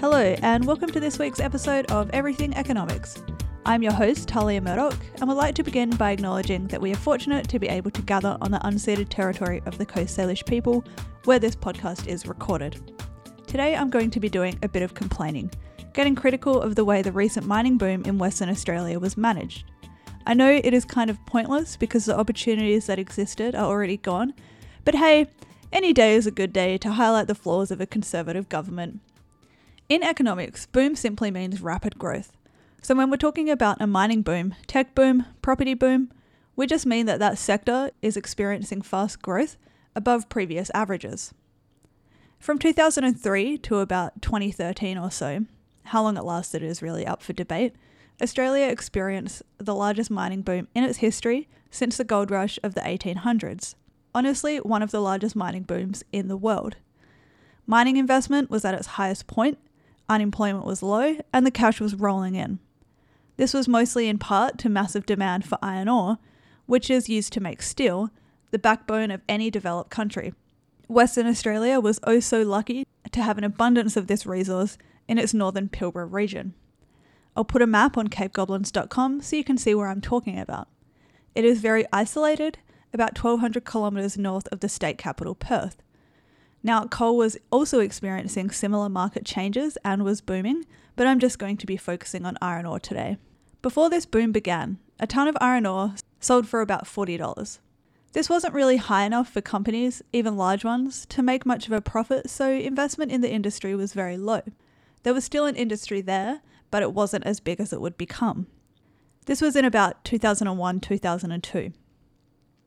[0.00, 3.22] Hello, and welcome to this week's episode of Everything Economics.
[3.66, 6.96] I'm your host, Talia Murdoch, and would like to begin by acknowledging that we are
[6.96, 10.82] fortunate to be able to gather on the unceded territory of the Coast Salish people,
[11.26, 12.98] where this podcast is recorded.
[13.46, 15.50] Today I'm going to be doing a bit of complaining,
[15.92, 19.70] getting critical of the way the recent mining boom in Western Australia was managed.
[20.24, 24.32] I know it is kind of pointless because the opportunities that existed are already gone,
[24.86, 25.26] but hey,
[25.74, 29.00] any day is a good day to highlight the flaws of a conservative government.
[29.90, 32.36] In economics, boom simply means rapid growth.
[32.80, 36.12] So when we're talking about a mining boom, tech boom, property boom,
[36.54, 39.56] we just mean that that sector is experiencing fast growth
[39.96, 41.34] above previous averages.
[42.38, 45.46] From 2003 to about 2013 or so,
[45.86, 47.74] how long it lasted is really up for debate,
[48.22, 52.80] Australia experienced the largest mining boom in its history since the gold rush of the
[52.82, 53.74] 1800s.
[54.14, 56.76] Honestly, one of the largest mining booms in the world.
[57.66, 59.58] Mining investment was at its highest point,
[60.10, 62.58] unemployment was low, and the cash was rolling in.
[63.36, 66.18] This was mostly in part to massive demand for iron ore,
[66.66, 68.10] which is used to make steel,
[68.50, 70.34] the backbone of any developed country.
[70.88, 74.76] Western Australia was oh so lucky to have an abundance of this resource
[75.08, 76.54] in its northern Pilbara region.
[77.36, 80.68] I'll put a map on cavegoblins.com so you can see where I'm talking about.
[81.34, 82.58] It is very isolated,
[82.92, 85.80] about 1200 kilometres north of the state capital, Perth.
[86.62, 91.56] Now, coal was also experiencing similar market changes and was booming, but I'm just going
[91.56, 93.16] to be focusing on iron ore today.
[93.62, 97.58] Before this boom began, a ton of iron ore sold for about $40.
[98.12, 101.80] This wasn't really high enough for companies, even large ones, to make much of a
[101.80, 104.42] profit, so investment in the industry was very low.
[105.02, 108.48] There was still an industry there, but it wasn't as big as it would become.
[109.26, 111.72] This was in about 2001 2002.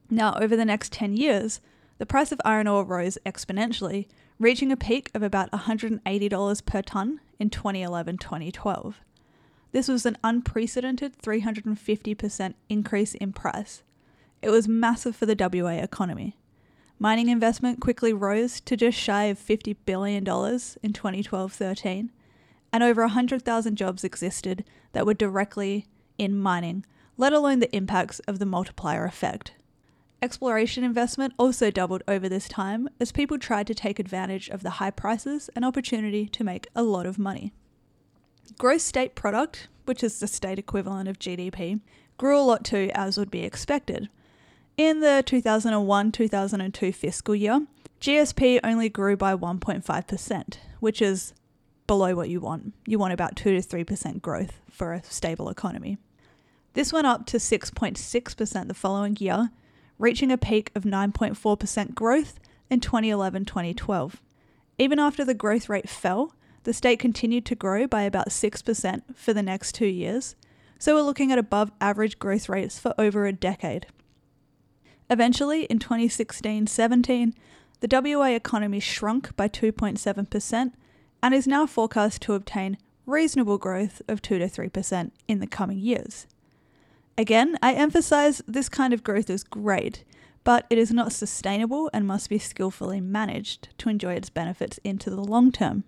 [0.10, 1.60] Now, over the next 10 years,
[1.98, 4.08] the price of iron ore rose exponentially,
[4.40, 9.02] reaching a peak of about $180 per tonne in 2011 2012.
[9.72, 13.84] This was an unprecedented 350% increase in price.
[14.42, 16.38] It was massive for the WA economy.
[17.00, 22.12] Mining investment quickly rose to just shy of $50 billion in 2012 13,
[22.72, 25.88] and over 100,000 jobs existed that were directly
[26.18, 26.86] in mining,
[27.18, 29.54] let alone the impacts of the multiplier effect.
[30.24, 34.80] Exploration investment also doubled over this time as people tried to take advantage of the
[34.80, 37.52] high prices and opportunity to make a lot of money.
[38.58, 41.82] Gross state product, which is the state equivalent of GDP,
[42.18, 44.08] grew a lot too, as would be expected.
[44.78, 47.68] In the 2001 2002 fiscal year,
[48.00, 51.34] GSP only grew by 1.5%, which is
[51.86, 52.72] below what you want.
[52.88, 55.98] You want about 2 to 3% growth for a stable economy.
[56.76, 59.52] This went up to 6.6% the following year
[60.04, 62.38] reaching a peak of 9.4% growth
[62.70, 64.22] in 2011 2012.
[64.78, 69.34] Even after the growth rate fell, the state continued to grow by about 6% for
[69.34, 70.36] the next two years,
[70.78, 73.88] so we're looking at above average growth rates for over a decade.
[75.10, 77.34] Eventually, in 2016 17,
[77.80, 80.74] the WA economy shrunk by 2.7%
[81.22, 85.80] and is now forecast to obtain reasonable growth of 2 to 3% in the coming
[85.80, 86.28] years.
[87.18, 90.04] Again, I emphasize this kind of growth is great,
[90.44, 95.12] but it is not sustainable and must be skillfully managed to enjoy its benefits into
[95.12, 95.84] the long term.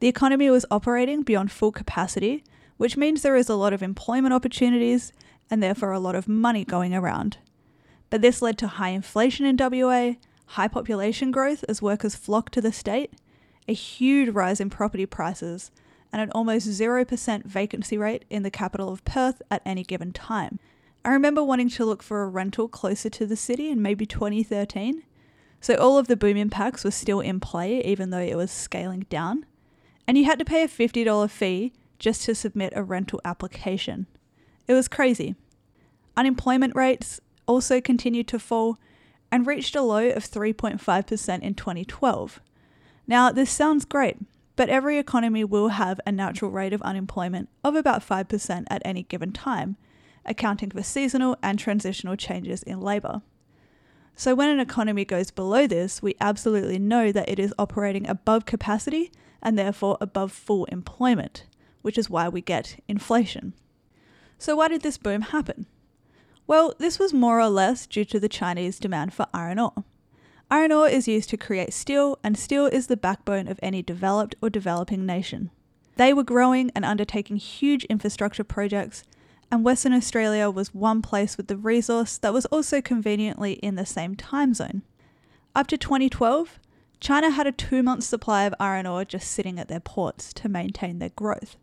[0.00, 2.44] The economy was operating beyond full capacity,
[2.76, 5.12] which means there is a lot of employment opportunities
[5.50, 7.38] and therefore a lot of money going around.
[8.10, 10.14] But this led to high inflation in WA,
[10.46, 13.14] high population growth as workers flocked to the state,
[13.66, 15.70] a huge rise in property prices,
[16.14, 20.60] and an almost 0% vacancy rate in the capital of Perth at any given time.
[21.04, 25.02] I remember wanting to look for a rental closer to the city in maybe 2013.
[25.60, 29.06] So all of the boom impacts were still in play, even though it was scaling
[29.10, 29.44] down.
[30.06, 34.06] And you had to pay a $50 fee just to submit a rental application.
[34.68, 35.34] It was crazy.
[36.16, 38.78] Unemployment rates also continued to fall
[39.32, 42.40] and reached a low of 3.5% in 2012.
[43.08, 44.18] Now, this sounds great,
[44.56, 49.02] but every economy will have a natural rate of unemployment of about 5% at any
[49.02, 49.76] given time,
[50.24, 53.22] accounting for seasonal and transitional changes in labour.
[54.16, 58.46] So, when an economy goes below this, we absolutely know that it is operating above
[58.46, 59.10] capacity
[59.42, 61.46] and therefore above full employment,
[61.82, 63.54] which is why we get inflation.
[64.38, 65.66] So, why did this boom happen?
[66.46, 69.84] Well, this was more or less due to the Chinese demand for iron ore.
[70.50, 74.34] Iron ore is used to create steel, and steel is the backbone of any developed
[74.42, 75.50] or developing nation.
[75.96, 79.04] They were growing and undertaking huge infrastructure projects,
[79.50, 83.86] and Western Australia was one place with the resource that was also conveniently in the
[83.86, 84.82] same time zone.
[85.54, 86.58] Up to 2012,
[87.00, 90.48] China had a two month supply of iron ore just sitting at their ports to
[90.48, 91.56] maintain their growth.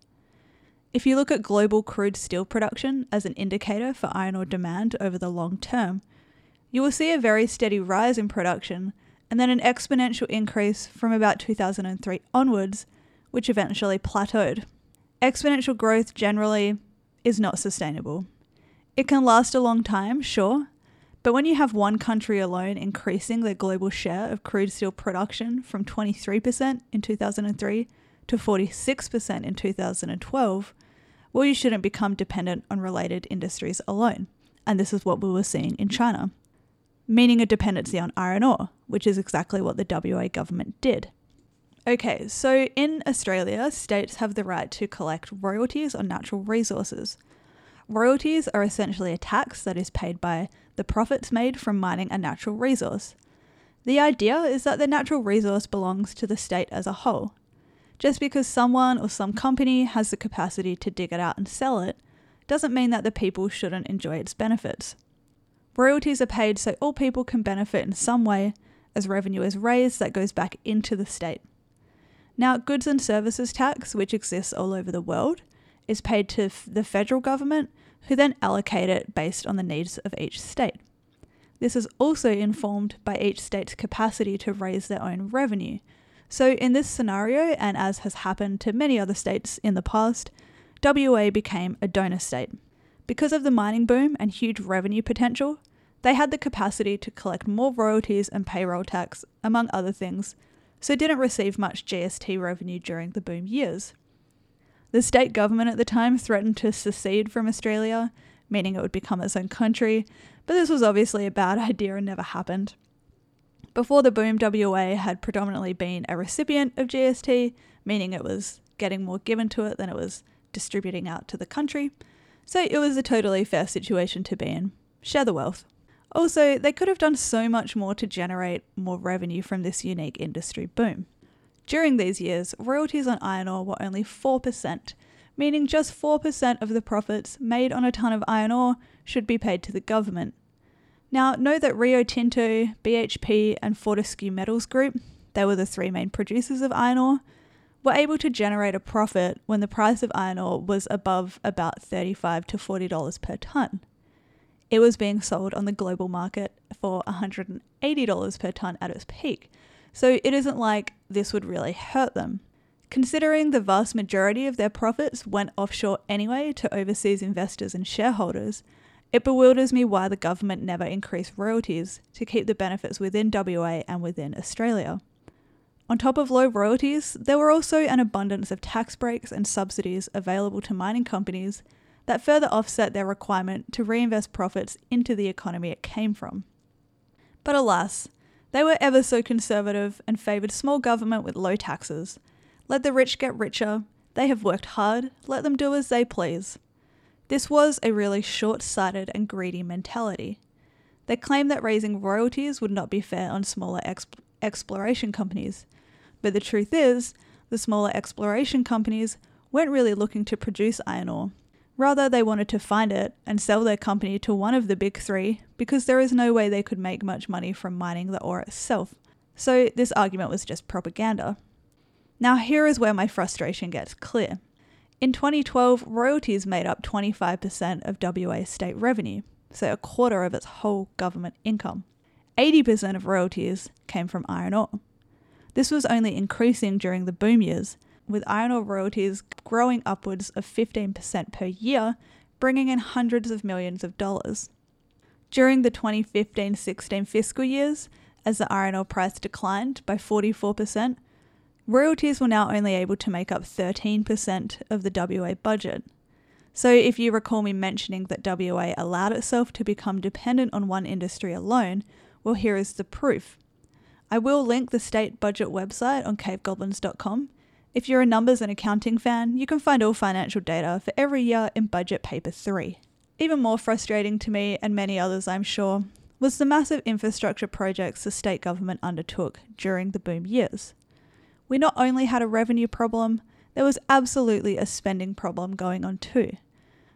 [0.94, 4.96] If you look at global crude steel production as an indicator for iron ore demand
[5.00, 6.02] over the long term,
[6.72, 8.94] you will see a very steady rise in production
[9.30, 12.86] and then an exponential increase from about 2003 onwards,
[13.32, 14.64] which eventually plateaued.
[15.22, 16.78] Exponential growth generally
[17.24, 18.26] is not sustainable.
[18.98, 20.68] It can last a long time, sure,
[21.24, 25.62] but when you have one country alone increasing their global share of crude steel production
[25.62, 27.88] from 23% in 2003
[28.28, 30.74] to 46% in 2012,
[31.34, 34.28] well, you shouldn't become dependent on related industries alone.
[34.66, 36.32] And this is what we were seeing in China,
[37.12, 41.12] meaning a dependency on iron ore, which is exactly what the WA government did.
[41.86, 47.18] Okay, so in Australia, states have the right to collect royalties on natural resources.
[47.90, 50.48] Royalties are essentially a tax that is paid by
[50.78, 53.14] the profits made from mining a natural resource.
[53.84, 57.34] The idea is that the natural resource belongs to the state as a whole.
[58.00, 61.82] Just because someone or some company has the capacity to dig it out and sell
[61.82, 61.98] it,
[62.48, 64.96] doesn't mean that the people shouldn't enjoy its benefits.
[65.78, 68.54] Royalties are paid so all people can benefit in some way,
[68.96, 71.42] as revenue is raised that goes back into the state.
[72.38, 75.42] Now, goods and services tax, which exists all over the world,
[75.88, 77.70] is paid to the federal government,
[78.08, 80.78] who then allocate it based on the needs of each state.
[81.60, 85.80] This is also informed by each state's capacity to raise their own revenue.
[86.28, 90.32] So, in this scenario, and as has happened to many other states in the past,
[90.84, 92.50] WA became a donor state.
[93.12, 95.60] Because of the mining boom and huge revenue potential,
[96.02, 100.38] they had the capacity to collect more royalties and payroll tax, among other things,
[100.80, 103.92] so didn't receive much GST revenue during the boom years.
[104.92, 108.14] The state government at the time threatened to secede from Australia,
[108.50, 110.06] meaning it would become its own country,
[110.46, 112.76] but this was obviously a bad idea and never happened.
[113.74, 119.04] Before the boom, WA had predominantly been a recipient of GST, meaning it was getting
[119.04, 120.24] more given to it than it was
[120.54, 121.92] distributing out to the country,
[122.46, 124.72] so it was a totally fair situation to be in.
[125.02, 125.66] Share the wealth.
[126.14, 130.18] Also, they could have done so much more to generate more revenue from this unique
[130.20, 131.06] industry boom.
[131.66, 134.94] During these years, royalties on iron ore were only 4%,
[135.38, 139.38] meaning just 4% of the profits made on a ton of iron ore should be
[139.38, 140.34] paid to the government.
[141.12, 144.98] Now, know that Rio Tinto, BHP, and Fortescue Metals Group,
[145.34, 147.20] they were the three main producers of iron ore,
[147.84, 151.82] were able to generate a profit when the price of iron ore was above about
[151.82, 153.82] 35 to $40 per tonne
[154.72, 159.52] it was being sold on the global market for $180 per tonne at its peak.
[159.92, 162.40] So it isn't like this would really hurt them.
[162.90, 168.64] Considering the vast majority of their profits went offshore anyway to overseas investors and shareholders,
[169.12, 173.84] it bewilders me why the government never increased royalties to keep the benefits within WA
[173.90, 175.02] and within Australia.
[175.92, 180.08] On top of low royalties, there were also an abundance of tax breaks and subsidies
[180.14, 181.64] available to mining companies
[182.06, 186.46] that further offset their requirement to reinvest profits into the economy it came from.
[187.44, 188.08] But alas,
[188.54, 192.18] they were ever so conservative and favoured small government with low taxes.
[192.70, 193.84] Let the rich get richer,
[194.14, 196.58] they have worked hard, let them do as they please.
[197.28, 200.40] This was a really short sighted and greedy mentality.
[201.08, 205.66] They claimed that raising royalties would not be fair on smaller exp- exploration companies.
[206.22, 207.14] But the truth is,
[207.50, 209.18] the smaller exploration companies
[209.52, 211.32] weren't really looking to produce iron ore.
[211.78, 214.98] Rather, they wanted to find it and sell their company to one of the big
[214.98, 218.42] three because there is no way they could make much money from mining the ore
[218.42, 218.96] itself.
[219.36, 221.38] So, this argument was just propaganda.
[222.20, 224.40] Now, here is where my frustration gets clear.
[225.00, 230.46] In 2012, royalties made up 25% of WA state revenue, so a quarter of its
[230.46, 231.84] whole government income.
[232.38, 234.70] 80% of royalties came from iron ore.
[235.54, 237.78] This was only increasing during the boom years,
[238.08, 241.98] with iron ore royalties growing upwards of 15% per year,
[242.40, 244.50] bringing in hundreds of millions of dollars.
[245.30, 247.90] During the 2015 16 fiscal years,
[248.26, 250.98] as the iron ore price declined by 44%,
[251.68, 255.84] royalties were now only able to make up 13% of the WA budget.
[256.54, 260.86] So, if you recall me mentioning that WA allowed itself to become dependent on one
[260.86, 261.84] industry alone,
[262.26, 263.38] well, here is the proof.
[264.12, 267.30] I will link the state budget website on cavegoblins.com
[267.74, 271.22] if you're a numbers and accounting fan, you can find all financial data for every
[271.22, 272.78] year in Budget Paper 3.
[273.18, 275.86] Even more frustrating to me and many others, I'm sure,
[276.20, 280.74] was the massive infrastructure projects the state government undertook during the boom years.
[281.48, 283.22] We not only had a revenue problem,
[283.54, 286.36] there was absolutely a spending problem going on too.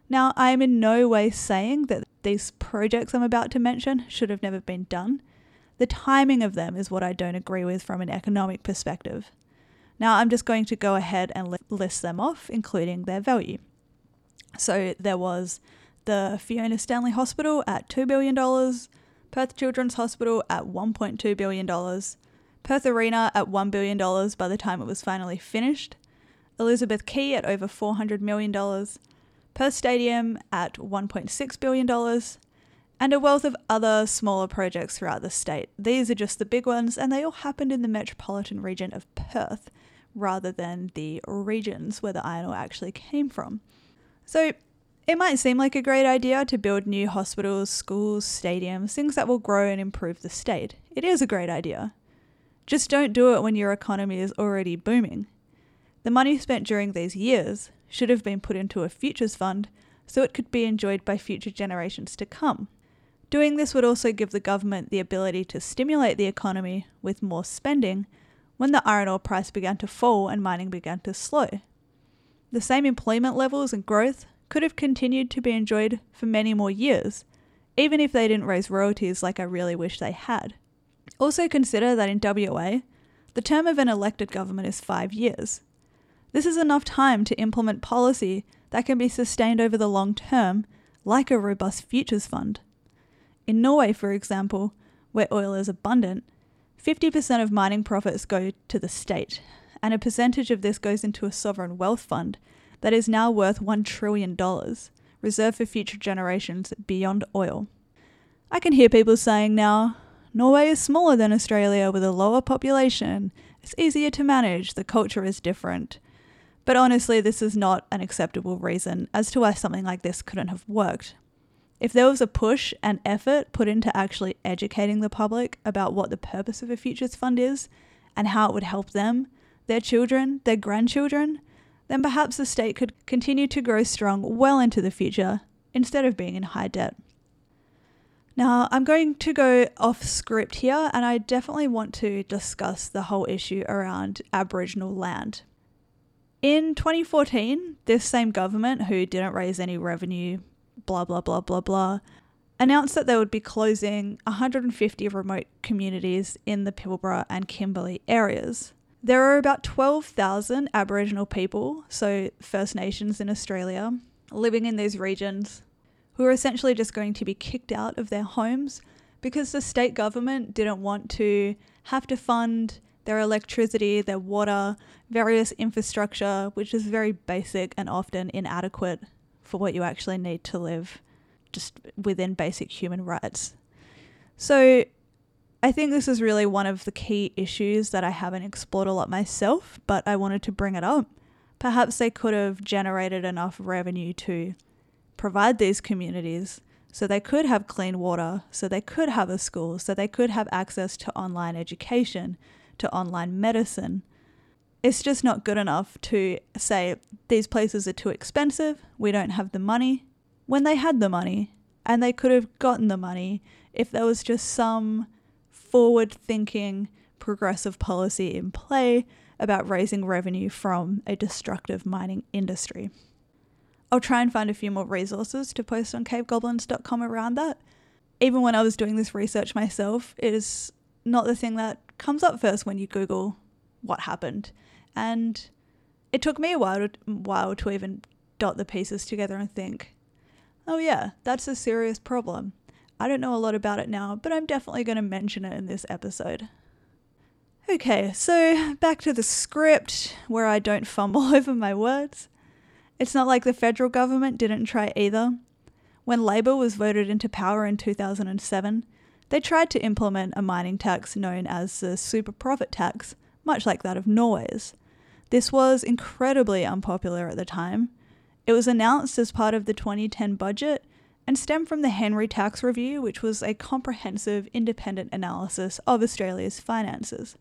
[0.10, 4.30] Now, I am in no way saying that these projects I'm about to mention should
[4.30, 5.22] have never been done.
[5.78, 9.32] The timing of them is what I don't agree with from an economic perspective.
[10.00, 13.58] Now, I'm just going to go ahead and list them off, including their value.
[14.58, 15.60] So, there was
[16.06, 18.36] the Fiona Stanley Hospital at $2 billion,
[19.32, 21.68] Perth Children's Hospital at $1.2 billion,
[22.64, 23.98] Perth Arena at $1 billion
[24.38, 25.96] by the time it was finally finished,
[26.60, 28.54] Elizabeth Quay at over $400 million,
[29.54, 32.22] Perth Stadium at $1.6 billion,
[33.00, 35.70] and a wealth of other smaller projects throughout the state.
[35.78, 39.14] These are just the big ones, and they all happened in the metropolitan region of
[39.16, 39.70] Perth
[40.14, 43.60] rather than the regions where the iron ore actually came from.
[44.26, 44.54] So
[45.08, 49.28] it might seem like a great idea to build new hospitals, schools, stadiums, things that
[49.28, 50.76] will grow and improve the state.
[50.96, 51.94] It is a great idea.
[52.66, 55.28] Just don't do it when your economy is already booming.
[56.04, 59.68] The money spent during these years should have been put into a futures fund
[60.08, 62.68] so it could be enjoyed by future generations to come.
[63.36, 67.44] Doing this would also give the government the ability to stimulate the economy with more
[67.44, 68.08] spending
[68.56, 71.50] when the iron ore price began to fall and mining began to slow.
[72.54, 76.72] The same employment levels and growth could have continued to be enjoyed for many more
[76.72, 77.26] years,
[77.76, 80.54] even if they didn't raise royalties like I really wish they had.
[81.20, 82.80] Also, consider that in WA,
[83.34, 85.60] the term of an elected government is five years.
[86.32, 90.66] This is enough time to implement policy that can be sustained over the long term,
[91.04, 92.62] like a robust futures fund.
[93.48, 94.74] In Norway, for example,
[95.12, 96.24] where oil is abundant,
[96.84, 99.42] 50% of mining profits go to the state,
[99.82, 102.38] and a percentage of this goes into a sovereign wealth fund
[102.82, 104.38] that is now worth $1 trillion,
[105.22, 107.68] reserved for future generations beyond oil.
[108.52, 109.98] I can hear people saying now,
[110.34, 113.32] Norway is smaller than Australia with a lower population,
[113.64, 116.00] it's easier to manage, the culture is different.
[116.66, 120.50] But honestly, this is not an acceptable reason as to why something like this couldn't
[120.50, 121.16] have worked.
[121.80, 126.10] If there was a push and effort put into actually educating the public about what
[126.10, 127.68] the purpose of a futures fund is
[128.16, 129.28] and how it would help them,
[129.68, 131.42] their children, their grandchildren,
[131.88, 135.42] then perhaps the state could continue to grow strong well into the future
[135.74, 136.96] instead of being in high debt.
[138.38, 143.04] Now, I'm going to go off script here, and I definitely want to discuss the
[143.04, 145.44] whole issue around Aboriginal land.
[146.42, 150.40] In 2014, this same government, who didn't raise any revenue,
[150.86, 152.00] blah, blah, blah, blah, blah,
[152.60, 158.74] announced that they would be closing 150 remote communities in the Pilbara and Kimberley areas.
[159.04, 164.00] There are about 12,000 Aboriginal people, so First Nations in Australia,
[164.32, 165.62] living in these regions
[166.14, 168.82] who are essentially just going to be kicked out of their homes
[169.22, 174.76] because the state government didn't want to have to fund their electricity, their water,
[175.10, 179.02] various infrastructure, which is very basic and often inadequate
[179.46, 181.02] for what you actually need to live
[181.52, 183.54] just within basic human rights.
[184.36, 184.84] So
[185.64, 188.94] I think this is really one of the key issues that I haven't explored a
[188.94, 191.08] lot myself, but I wanted to bring it up.
[191.58, 194.56] Perhaps they could have generated enough revenue to
[195.16, 196.60] provide these communities
[196.92, 200.30] so they could have clean water, so they could have a school, so they could
[200.30, 202.38] have access to online education,
[202.78, 204.04] to online medicine.
[204.86, 209.52] It's just not good enough to say these places are too expensive, we don't have
[209.52, 210.06] the money,
[210.46, 211.56] when they had the money,
[211.88, 213.42] and they could have gotten the money
[213.74, 215.08] if there was just some
[215.50, 216.88] forward thinking,
[217.18, 219.08] progressive policy in play
[219.40, 222.92] about raising revenue from a destructive mining industry.
[223.92, 227.58] I'll try and find a few more resources to post on cavegoblins.com around that.
[228.20, 230.72] Even when I was doing this research myself, it is
[231.04, 233.38] not the thing that comes up first when you Google
[233.82, 234.52] what happened.
[234.96, 235.50] And
[236.12, 238.02] it took me a while to, while to even
[238.40, 239.96] dot the pieces together and think,
[240.68, 242.54] oh, yeah, that's a serious problem.
[243.00, 245.54] I don't know a lot about it now, but I'm definitely going to mention it
[245.54, 246.48] in this episode.
[247.68, 252.30] Okay, so back to the script where I don't fumble over my words.
[253.00, 255.38] It's not like the federal government didn't try either.
[256.06, 258.86] When Labor was voted into power in 2007,
[259.30, 263.84] they tried to implement a mining tax known as the super profit tax, much like
[263.84, 264.74] that of Norway's.
[265.30, 267.90] This was incredibly unpopular at the time.
[268.46, 270.86] It was announced as part of the 2010 budget
[271.28, 276.60] and stemmed from the Henry Tax Review, which was a comprehensive independent analysis of Australia's
[276.60, 277.36] finances.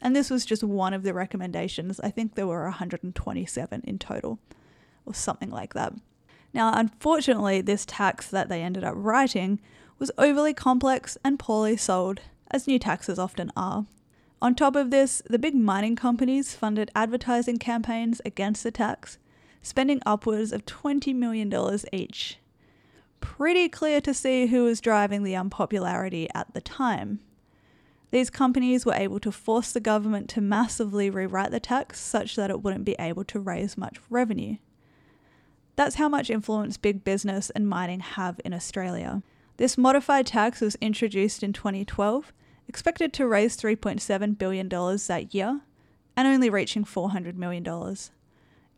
[0.00, 2.00] And this was just one of the recommendations.
[2.00, 4.38] I think there were 127 in total,
[5.06, 5.94] or something like that.
[6.52, 9.60] Now, unfortunately, this tax that they ended up writing
[9.98, 12.20] was overly complex and poorly sold,
[12.50, 13.86] as new taxes often are.
[14.42, 19.18] On top of this, the big mining companies funded advertising campaigns against the tax,
[19.62, 21.48] spending upwards of $20 million
[21.92, 22.38] each
[23.20, 27.20] pretty clear to see who was driving the unpopularity at the time.
[28.10, 32.50] These companies were able to force the government to massively rewrite the tax such that
[32.50, 34.56] it wouldn't be able to raise much revenue.
[35.76, 39.22] That's how much influence big business and mining have in Australia.
[39.56, 42.32] This modified tax was introduced in 2012,
[42.72, 45.60] expected to raise $3.7 billion that year,
[46.16, 47.66] and only reaching $400 million.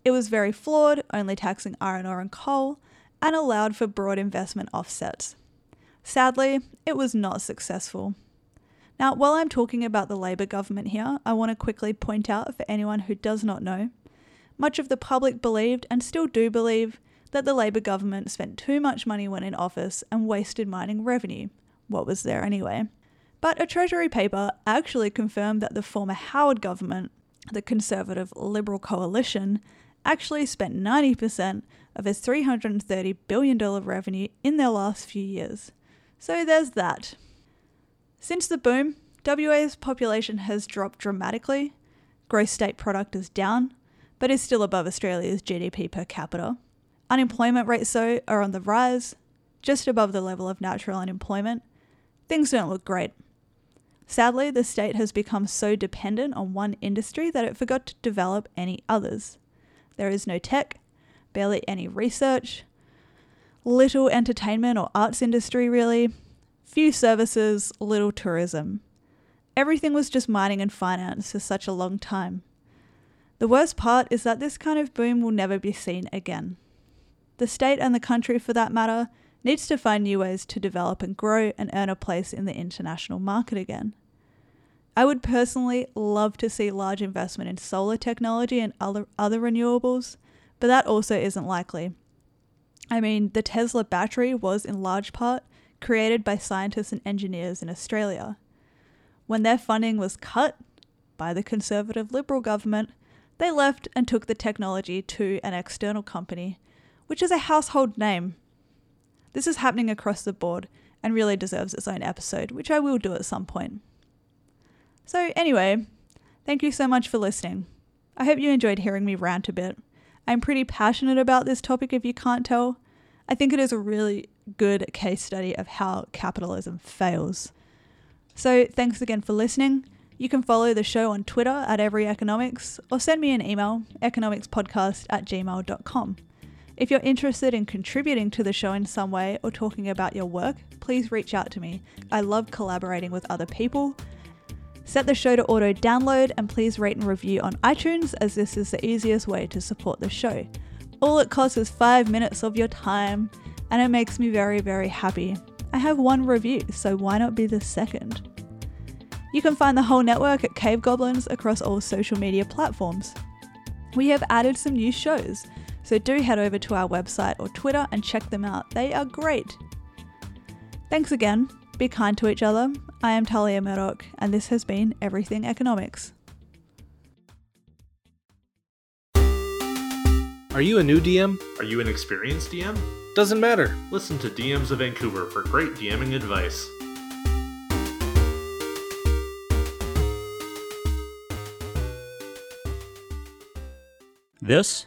[0.05, 2.81] It was very flawed, only taxing iron ore and coal,
[3.23, 5.37] and allowed for broad investment offsets.
[6.03, 8.15] Sadly, it was not successful.
[8.99, 12.53] Now, while I'm talking about the Labor government here, I want to quickly point out
[12.57, 13.91] for anyone who does not know
[14.59, 16.99] much of the public believed and still do believe
[17.31, 21.49] that the Labor government spent too much money when in office and wasted mining revenue.
[21.87, 22.89] What was there anyway?
[23.45, 27.11] But a Treasury paper actually confirmed that the former Howard government,
[27.53, 29.61] the Conservative Liberal coalition,
[30.03, 31.61] actually spent 90%
[31.95, 35.73] of its $330 billion revenue in their last few years.
[36.19, 37.17] So there's that.
[38.19, 38.97] Since the boom,
[39.27, 41.75] WA's population has dropped dramatically.
[42.31, 43.75] Gross state product is down,
[44.19, 46.57] but is still above Australia's GDP per capita.
[47.11, 49.15] Unemployment rates, though, are on the rise,
[49.61, 51.63] just above the level of natural unemployment.
[52.27, 53.13] Things don't look great.
[54.07, 58.49] Sadly, the state has become so dependent on one industry that it forgot to develop
[58.57, 59.39] any others.
[59.97, 60.79] There is no tech,
[61.33, 62.65] barely any research,
[63.65, 66.13] little entertainment or arts industry, really,
[66.65, 68.81] few services, little tourism.
[69.57, 72.43] Everything was just mining and finance for such a long time.
[73.39, 76.57] The worst part is that this kind of boom will never be seen again.
[77.39, 79.09] The state and the country, for that matter,
[79.45, 82.55] needs to find new ways to develop and grow and earn a place in the
[82.55, 83.95] international market again.
[84.97, 90.17] I would personally love to see large investment in solar technology and other, other renewables,
[90.61, 91.93] but that also isn't likely.
[92.91, 95.43] I mean, the Tesla battery was in large part
[95.81, 98.39] created by scientists and engineers in Australia.
[99.27, 100.57] When their funding was cut
[101.17, 102.91] by the Conservative Liberal government,
[103.39, 106.59] they left and took the technology to an external company,
[107.07, 108.37] which is a household name.
[109.35, 110.69] This is happening across the board
[111.03, 113.83] and really deserves its own episode, which I will do at some point.
[115.05, 115.87] So, anyway,
[116.47, 117.67] thank you so much for listening.
[118.17, 119.77] I hope you enjoyed hearing me rant a bit.
[120.27, 122.79] I'm pretty passionate about this topic if you can't tell.
[123.29, 127.53] I think it is a really good case study of how capitalism fails.
[128.35, 129.85] So, thanks again for listening.
[130.17, 133.83] You can follow the show on Twitter at Every Economics or send me an email,
[134.01, 136.17] economicspodcast at gmail.com.
[136.77, 140.27] If you're interested in contributing to the show in some way or talking about your
[140.27, 141.83] work, please reach out to me.
[142.11, 143.95] I love collaborating with other people.
[144.85, 148.57] Set the show to auto download and please rate and review on iTunes as this
[148.57, 150.47] is the easiest way to support the show.
[151.01, 153.31] All it costs is five minutes of your time
[153.71, 155.37] and it makes me very, very happy.
[155.73, 158.29] I have one review, so why not be the second?
[159.33, 163.15] You can find the whole network at Cave Goblins across all social media platforms.
[163.95, 165.47] We have added some new shows,
[165.85, 168.71] so do head over to our website or Twitter and check them out.
[168.71, 169.57] They are great.
[170.91, 171.49] Thanks again.
[171.79, 172.73] Be kind to each other.
[173.03, 176.13] I am Talia Murdoch, and this has been Everything Economics.
[180.55, 181.37] Are you a new DM?
[181.59, 182.79] Are you an experienced DM?
[183.17, 183.77] Doesn't matter.
[183.91, 186.65] Listen to DMs of Vancouver for great DMing advice.
[194.41, 194.87] This